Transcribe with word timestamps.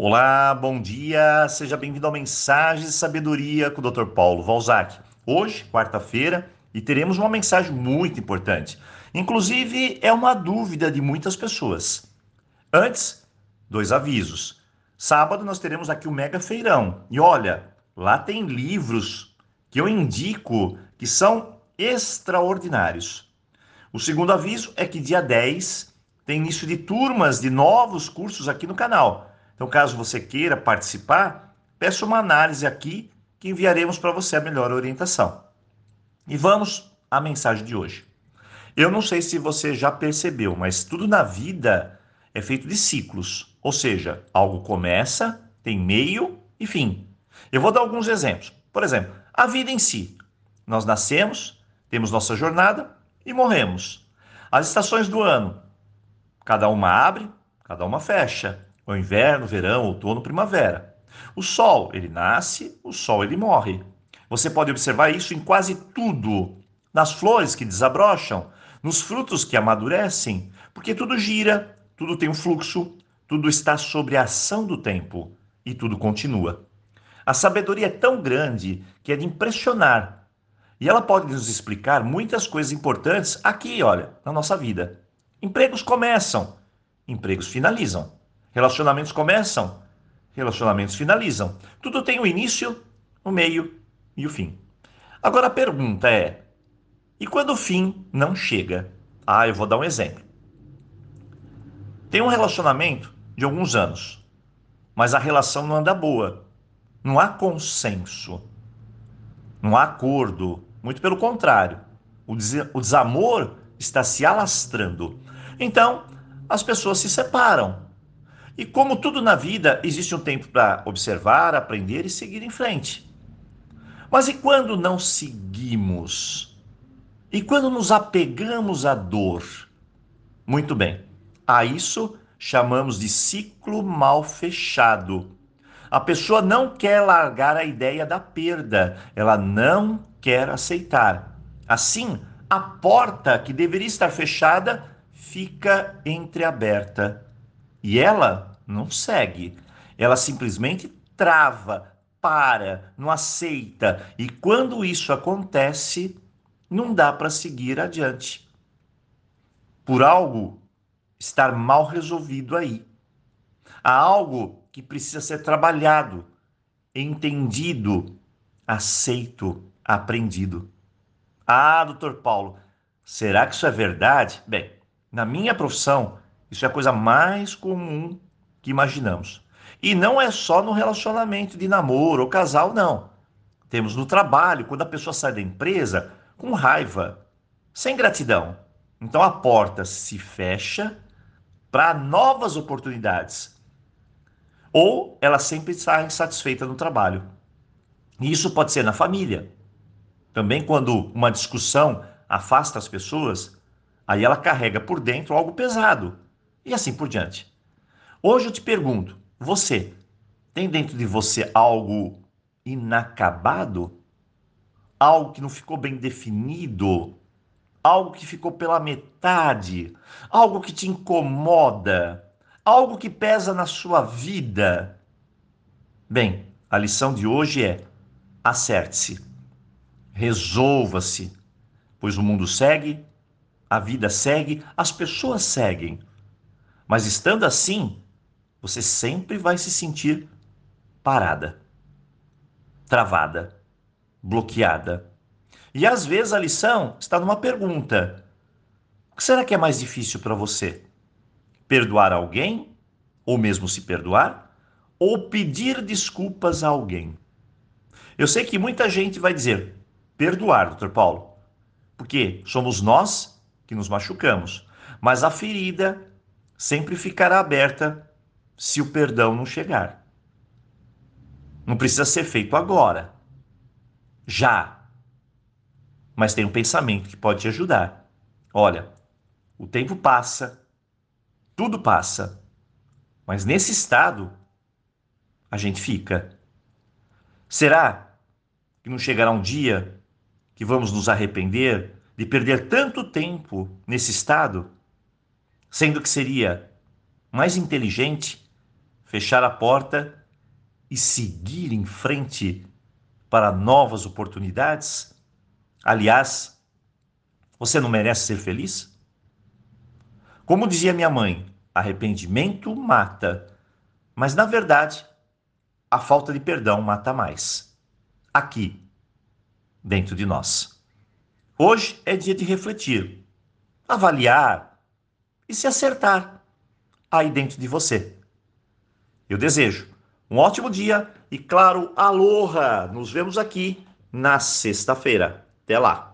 Olá, 0.00 0.54
bom 0.54 0.80
dia, 0.80 1.48
seja 1.48 1.76
bem-vindo 1.76 2.06
ao 2.06 2.12
Mensagem 2.12 2.84
de 2.84 2.92
Sabedoria 2.92 3.68
com 3.68 3.80
o 3.80 3.90
Dr. 3.90 4.04
Paulo 4.04 4.44
Valzac. 4.44 4.96
Hoje, 5.26 5.64
quarta-feira, 5.72 6.48
e 6.72 6.80
teremos 6.80 7.18
uma 7.18 7.28
mensagem 7.28 7.72
muito 7.72 8.20
importante. 8.20 8.78
Inclusive, 9.12 9.98
é 10.00 10.12
uma 10.12 10.34
dúvida 10.34 10.88
de 10.88 11.00
muitas 11.00 11.34
pessoas. 11.34 12.08
Antes, 12.72 13.26
dois 13.68 13.90
avisos. 13.90 14.60
Sábado 14.96 15.44
nós 15.44 15.58
teremos 15.58 15.90
aqui 15.90 16.06
o 16.06 16.12
Mega 16.12 16.38
Feirão. 16.38 17.02
E 17.10 17.18
olha, 17.18 17.64
lá 17.96 18.18
tem 18.18 18.46
livros 18.46 19.34
que 19.68 19.80
eu 19.80 19.88
indico 19.88 20.78
que 20.96 21.08
são 21.08 21.56
extraordinários. 21.76 23.28
O 23.92 23.98
segundo 23.98 24.32
aviso 24.32 24.72
é 24.76 24.86
que 24.86 25.00
dia 25.00 25.20
10 25.20 25.92
tem 26.24 26.36
início 26.36 26.68
de 26.68 26.76
turmas 26.76 27.40
de 27.40 27.50
novos 27.50 28.08
cursos 28.08 28.48
aqui 28.48 28.64
no 28.64 28.76
canal. 28.76 29.28
Então, 29.58 29.66
caso 29.66 29.96
você 29.96 30.20
queira 30.20 30.56
participar, 30.56 31.52
peça 31.80 32.06
uma 32.06 32.18
análise 32.18 32.64
aqui 32.64 33.10
que 33.40 33.48
enviaremos 33.48 33.98
para 33.98 34.12
você 34.12 34.36
a 34.36 34.40
melhor 34.40 34.70
orientação. 34.70 35.42
E 36.28 36.36
vamos 36.36 36.92
à 37.10 37.20
mensagem 37.20 37.64
de 37.64 37.74
hoje. 37.74 38.06
Eu 38.76 38.88
não 38.88 39.02
sei 39.02 39.20
se 39.20 39.36
você 39.36 39.74
já 39.74 39.90
percebeu, 39.90 40.54
mas 40.54 40.84
tudo 40.84 41.08
na 41.08 41.24
vida 41.24 41.98
é 42.32 42.40
feito 42.40 42.68
de 42.68 42.76
ciclos, 42.76 43.58
ou 43.60 43.72
seja, 43.72 44.22
algo 44.32 44.60
começa, 44.60 45.40
tem 45.60 45.76
meio 45.76 46.38
e 46.60 46.64
fim. 46.64 47.08
Eu 47.50 47.60
vou 47.60 47.72
dar 47.72 47.80
alguns 47.80 48.06
exemplos. 48.06 48.52
Por 48.72 48.84
exemplo, 48.84 49.12
a 49.34 49.48
vida 49.48 49.72
em 49.72 49.78
si. 49.80 50.16
Nós 50.64 50.84
nascemos, 50.84 51.60
temos 51.90 52.12
nossa 52.12 52.36
jornada 52.36 52.96
e 53.26 53.32
morremos. 53.32 54.08
As 54.52 54.68
estações 54.68 55.08
do 55.08 55.20
ano, 55.20 55.60
cada 56.44 56.68
uma 56.68 56.88
abre, 56.88 57.28
cada 57.64 57.84
uma 57.84 57.98
fecha 57.98 58.67
o 58.92 58.96
inverno, 58.96 59.46
verão, 59.46 59.84
outono, 59.84 60.22
primavera. 60.22 60.96
O 61.36 61.42
sol, 61.42 61.90
ele 61.92 62.08
nasce, 62.08 62.78
o 62.82 62.92
sol 62.92 63.22
ele 63.22 63.36
morre. 63.36 63.82
Você 64.30 64.48
pode 64.48 64.70
observar 64.70 65.10
isso 65.10 65.34
em 65.34 65.40
quase 65.40 65.74
tudo, 65.74 66.56
nas 66.92 67.12
flores 67.12 67.54
que 67.54 67.64
desabrocham, 67.64 68.50
nos 68.82 69.00
frutos 69.00 69.44
que 69.44 69.56
amadurecem, 69.56 70.50
porque 70.72 70.94
tudo 70.94 71.18
gira, 71.18 71.78
tudo 71.96 72.16
tem 72.16 72.28
um 72.28 72.34
fluxo, 72.34 72.96
tudo 73.26 73.48
está 73.48 73.76
sobre 73.76 74.16
a 74.16 74.22
ação 74.22 74.66
do 74.66 74.78
tempo 74.78 75.36
e 75.64 75.74
tudo 75.74 75.98
continua. 75.98 76.66
A 77.26 77.34
sabedoria 77.34 77.86
é 77.86 77.90
tão 77.90 78.22
grande 78.22 78.82
que 79.02 79.12
é 79.12 79.16
de 79.16 79.26
impressionar. 79.26 80.28
E 80.80 80.88
ela 80.88 81.02
pode 81.02 81.30
nos 81.30 81.48
explicar 81.48 82.02
muitas 82.04 82.46
coisas 82.46 82.72
importantes 82.72 83.38
aqui, 83.42 83.82
olha, 83.82 84.10
na 84.24 84.32
nossa 84.32 84.56
vida. 84.56 85.02
Empregos 85.42 85.82
começam, 85.82 86.56
empregos 87.06 87.48
finalizam. 87.48 88.17
Relacionamentos 88.58 89.12
começam, 89.12 89.80
relacionamentos 90.32 90.96
finalizam. 90.96 91.56
Tudo 91.80 92.02
tem 92.02 92.18
o 92.18 92.26
início, 92.26 92.82
o 93.24 93.30
meio 93.30 93.72
e 94.16 94.26
o 94.26 94.28
fim. 94.28 94.58
Agora 95.22 95.46
a 95.46 95.50
pergunta 95.50 96.10
é: 96.10 96.42
e 97.20 97.24
quando 97.24 97.50
o 97.50 97.56
fim 97.56 98.04
não 98.12 98.34
chega? 98.34 98.90
Ah, 99.24 99.46
eu 99.46 99.54
vou 99.54 99.64
dar 99.64 99.78
um 99.78 99.84
exemplo. 99.84 100.24
Tem 102.10 102.20
um 102.20 102.26
relacionamento 102.26 103.14
de 103.36 103.44
alguns 103.44 103.76
anos, 103.76 104.28
mas 104.92 105.14
a 105.14 105.20
relação 105.20 105.64
não 105.64 105.76
anda 105.76 105.94
boa. 105.94 106.44
Não 107.04 107.20
há 107.20 107.28
consenso, 107.28 108.42
não 109.62 109.76
há 109.76 109.84
acordo. 109.84 110.64
Muito 110.82 111.00
pelo 111.00 111.16
contrário, 111.16 111.78
o, 112.26 112.32
o 112.32 112.80
desamor 112.80 113.54
está 113.78 114.02
se 114.02 114.26
alastrando. 114.26 115.16
Então, 115.60 116.06
as 116.48 116.64
pessoas 116.64 116.98
se 116.98 117.08
separam 117.08 117.86
e 118.58 118.66
como 118.66 118.96
tudo 118.96 119.22
na 119.22 119.36
vida, 119.36 119.80
existe 119.84 120.12
um 120.16 120.18
tempo 120.18 120.48
para 120.48 120.82
observar, 120.84 121.54
aprender 121.54 122.04
e 122.04 122.10
seguir 122.10 122.42
em 122.42 122.50
frente. 122.50 123.08
Mas 124.10 124.26
e 124.26 124.34
quando 124.34 124.76
não 124.76 124.98
seguimos? 124.98 126.58
E 127.30 127.40
quando 127.40 127.70
nos 127.70 127.92
apegamos 127.92 128.84
à 128.84 128.96
dor? 128.96 129.44
Muito 130.44 130.74
bem, 130.74 131.04
a 131.46 131.64
isso 131.64 132.18
chamamos 132.36 132.98
de 132.98 133.08
ciclo 133.08 133.80
mal 133.80 134.24
fechado. 134.24 135.38
A 135.88 136.00
pessoa 136.00 136.42
não 136.42 136.76
quer 136.76 137.00
largar 137.00 137.56
a 137.56 137.62
ideia 137.62 138.04
da 138.04 138.18
perda, 138.18 138.98
ela 139.14 139.38
não 139.38 140.04
quer 140.20 140.50
aceitar. 140.50 141.38
Assim, 141.68 142.20
a 142.50 142.58
porta 142.58 143.38
que 143.38 143.52
deveria 143.52 143.86
estar 143.86 144.10
fechada 144.10 144.96
fica 145.12 146.00
entreaberta 146.04 147.27
e 147.88 147.98
ela 147.98 148.60
não 148.66 148.90
segue. 148.90 149.56
Ela 149.96 150.14
simplesmente 150.14 150.88
trava, 151.16 151.90
para, 152.20 152.92
não 152.98 153.10
aceita. 153.10 154.12
E 154.18 154.28
quando 154.28 154.84
isso 154.84 155.10
acontece, 155.10 156.14
não 156.68 156.92
dá 156.92 157.10
para 157.10 157.30
seguir 157.30 157.80
adiante. 157.80 158.46
Por 159.86 160.02
algo 160.02 160.60
estar 161.18 161.52
mal 161.52 161.86
resolvido 161.86 162.58
aí. 162.58 162.86
Há 163.82 163.94
algo 163.94 164.68
que 164.70 164.82
precisa 164.82 165.22
ser 165.22 165.42
trabalhado, 165.42 166.26
entendido, 166.94 168.20
aceito, 168.66 169.64
aprendido. 169.82 170.70
Ah, 171.46 171.86
doutor 171.86 172.16
Paulo, 172.16 172.58
será 173.02 173.46
que 173.46 173.54
isso 173.54 173.66
é 173.66 173.70
verdade? 173.70 174.42
Bem, 174.46 174.72
na 175.10 175.24
minha 175.24 175.54
profissão, 175.54 176.18
isso 176.50 176.64
é 176.64 176.68
a 176.68 176.72
coisa 176.72 176.92
mais 176.92 177.54
comum 177.54 178.18
que 178.62 178.70
imaginamos. 178.70 179.44
E 179.82 179.94
não 179.94 180.20
é 180.20 180.30
só 180.30 180.62
no 180.62 180.72
relacionamento 180.72 181.56
de 181.56 181.68
namoro 181.68 182.22
ou 182.22 182.28
casal, 182.28 182.72
não. 182.72 183.10
Temos 183.68 183.94
no 183.94 184.06
trabalho, 184.06 184.64
quando 184.64 184.82
a 184.82 184.86
pessoa 184.86 185.12
sai 185.12 185.32
da 185.32 185.40
empresa 185.40 186.12
com 186.36 186.52
raiva, 186.52 187.26
sem 187.72 187.96
gratidão. 187.96 188.56
Então 189.00 189.22
a 189.22 189.30
porta 189.30 189.84
se 189.84 190.18
fecha 190.18 190.98
para 191.70 191.92
novas 191.94 192.56
oportunidades. 192.56 193.56
Ou 194.72 195.18
ela 195.20 195.38
sempre 195.38 195.72
está 195.72 196.02
insatisfeita 196.02 196.66
no 196.66 196.74
trabalho. 196.74 197.22
E 198.20 198.32
isso 198.32 198.50
pode 198.50 198.72
ser 198.72 198.82
na 198.82 198.92
família. 198.92 199.52
Também 200.32 200.64
quando 200.64 201.12
uma 201.12 201.30
discussão 201.30 202.04
afasta 202.28 202.78
as 202.78 202.88
pessoas, 202.88 203.56
aí 204.06 204.24
ela 204.24 204.36
carrega 204.36 204.80
por 204.80 204.98
dentro 204.98 205.34
algo 205.34 205.52
pesado 205.52 206.18
e 206.68 206.74
assim 206.74 206.92
por 206.92 207.08
diante. 207.08 207.52
Hoje 208.22 208.46
eu 208.46 208.52
te 208.52 208.60
pergunto: 208.60 209.18
você 209.38 209.94
tem 210.52 210.68
dentro 210.68 210.96
de 210.96 211.06
você 211.06 211.50
algo 211.54 212.22
inacabado? 212.64 213.98
Algo 215.00 215.32
que 215.32 215.40
não 215.40 215.48
ficou 215.48 215.76
bem 215.76 215.96
definido? 215.96 217.16
Algo 217.82 218.12
que 218.12 218.26
ficou 218.26 218.52
pela 218.52 218.80
metade? 218.80 219.96
Algo 220.28 220.60
que 220.60 220.72
te 220.72 220.88
incomoda? 220.88 222.24
Algo 222.64 222.98
que 222.98 223.08
pesa 223.08 223.54
na 223.54 223.64
sua 223.64 224.02
vida? 224.02 225.00
Bem, 226.10 226.46
a 226.68 226.76
lição 226.76 227.14
de 227.14 227.26
hoje 227.26 227.64
é: 227.64 227.84
acerte-se, 228.44 229.24
resolva-se, 230.12 231.32
pois 231.98 232.18
o 232.18 232.22
mundo 232.22 232.46
segue, 232.46 233.04
a 233.70 233.78
vida 233.78 234.10
segue, 234.10 234.64
as 234.76 234.90
pessoas 234.90 235.42
seguem. 235.42 236.00
Mas 236.88 237.04
estando 237.04 237.44
assim, 237.44 238.02
você 238.62 238.80
sempre 238.80 239.36
vai 239.36 239.58
se 239.58 239.70
sentir 239.70 240.26
parada, 241.02 241.60
travada, 242.86 243.60
bloqueada. 244.22 245.12
E 245.74 245.86
às 245.86 246.06
vezes 246.06 246.32
a 246.32 246.38
lição 246.38 246.96
está 246.98 247.20
numa 247.20 247.36
pergunta: 247.36 248.24
o 249.12 249.16
que 249.16 249.22
será 249.22 249.44
que 249.44 249.52
é 249.52 249.58
mais 249.58 249.78
difícil 249.78 250.20
para 250.20 250.34
você? 250.34 250.82
Perdoar 251.68 252.10
alguém, 252.10 252.74
ou 253.26 253.36
mesmo 253.36 253.68
se 253.68 253.82
perdoar, 253.82 254.56
ou 254.98 255.28
pedir 255.28 255.82
desculpas 255.82 256.64
a 256.64 256.68
alguém? 256.68 257.18
Eu 258.16 258.26
sei 258.26 258.46
que 258.46 258.58
muita 258.58 258.88
gente 258.88 259.20
vai 259.20 259.34
dizer 259.34 259.74
perdoar, 260.16 260.70
doutor 260.70 260.90
Paulo, 260.90 261.34
porque 261.98 262.42
somos 262.46 262.80
nós 262.80 263.40
que 263.66 263.74
nos 263.74 263.90
machucamos, 263.90 264.66
mas 265.00 265.22
a 265.22 265.30
ferida 265.30 266.08
sempre 266.58 266.96
ficará 266.96 267.38
aberta 267.38 268.10
se 268.56 268.82
o 268.82 268.90
perdão 268.90 269.32
não 269.32 269.46
chegar. 269.46 270.04
Não 271.64 271.76
precisa 271.76 272.04
ser 272.04 272.24
feito 272.24 272.56
agora. 272.56 273.14
Já. 274.26 274.88
Mas 276.16 276.34
tem 276.34 276.44
um 276.44 276.50
pensamento 276.50 277.08
que 277.08 277.16
pode 277.16 277.42
te 277.42 277.48
ajudar. 277.48 278.10
Olha, 278.52 278.92
o 279.56 279.68
tempo 279.68 279.94
passa, 279.94 280.66
tudo 281.54 281.80
passa, 281.80 282.42
mas 283.24 283.44
nesse 283.44 283.70
estado 283.70 284.32
a 285.48 285.56
gente 285.56 285.80
fica. 285.80 286.36
Será 287.48 288.16
que 288.82 288.90
não 288.90 288.98
chegará 288.98 289.30
um 289.30 289.40
dia 289.40 290.00
que 290.56 290.64
vamos 290.64 290.90
nos 290.90 291.08
arrepender 291.08 291.94
de 292.16 292.26
perder 292.26 292.68
tanto 292.68 293.04
tempo 293.04 293.68
nesse 293.86 294.10
estado? 294.10 294.77
Sendo 295.70 296.00
que 296.00 296.08
seria 296.08 296.70
mais 297.30 297.56
inteligente 297.56 298.50
fechar 299.04 299.42
a 299.42 299.50
porta 299.50 300.26
e 300.90 300.96
seguir 300.96 301.72
em 301.72 301.84
frente 301.84 302.66
para 303.28 303.52
novas 303.52 304.06
oportunidades? 304.06 305.14
Aliás, 305.84 306.58
você 307.58 307.80
não 307.80 307.88
merece 307.88 308.26
ser 308.26 308.36
feliz? 308.36 308.96
Como 310.44 310.66
dizia 310.66 310.94
minha 310.94 311.10
mãe, 311.10 311.46
arrependimento 311.74 312.74
mata, 312.74 313.46
mas 314.14 314.34
na 314.34 314.44
verdade, 314.44 315.04
a 315.90 315.98
falta 315.98 316.32
de 316.32 316.40
perdão 316.40 316.80
mata 316.80 317.12
mais. 317.12 317.76
Aqui, 318.32 318.82
dentro 319.82 320.14
de 320.14 320.26
nós. 320.26 320.82
Hoje 321.58 322.00
é 322.04 322.16
dia 322.16 322.34
de 322.34 322.44
refletir, 322.44 323.26
avaliar 323.86 324.67
e 325.48 325.54
se 325.54 325.66
acertar 325.66 326.42
aí 327.10 327.30
dentro 327.30 327.58
de 327.58 327.66
você. 327.66 328.14
Eu 329.28 329.38
desejo 329.38 329.88
um 330.30 330.36
ótimo 330.36 330.68
dia 330.70 331.10
e, 331.30 331.38
claro, 331.38 331.92
aloha! 331.96 332.86
Nos 332.86 333.10
vemos 333.10 333.38
aqui 333.38 333.82
na 334.12 334.38
sexta-feira. 334.38 335.46
Até 335.64 335.78
lá! 335.78 336.07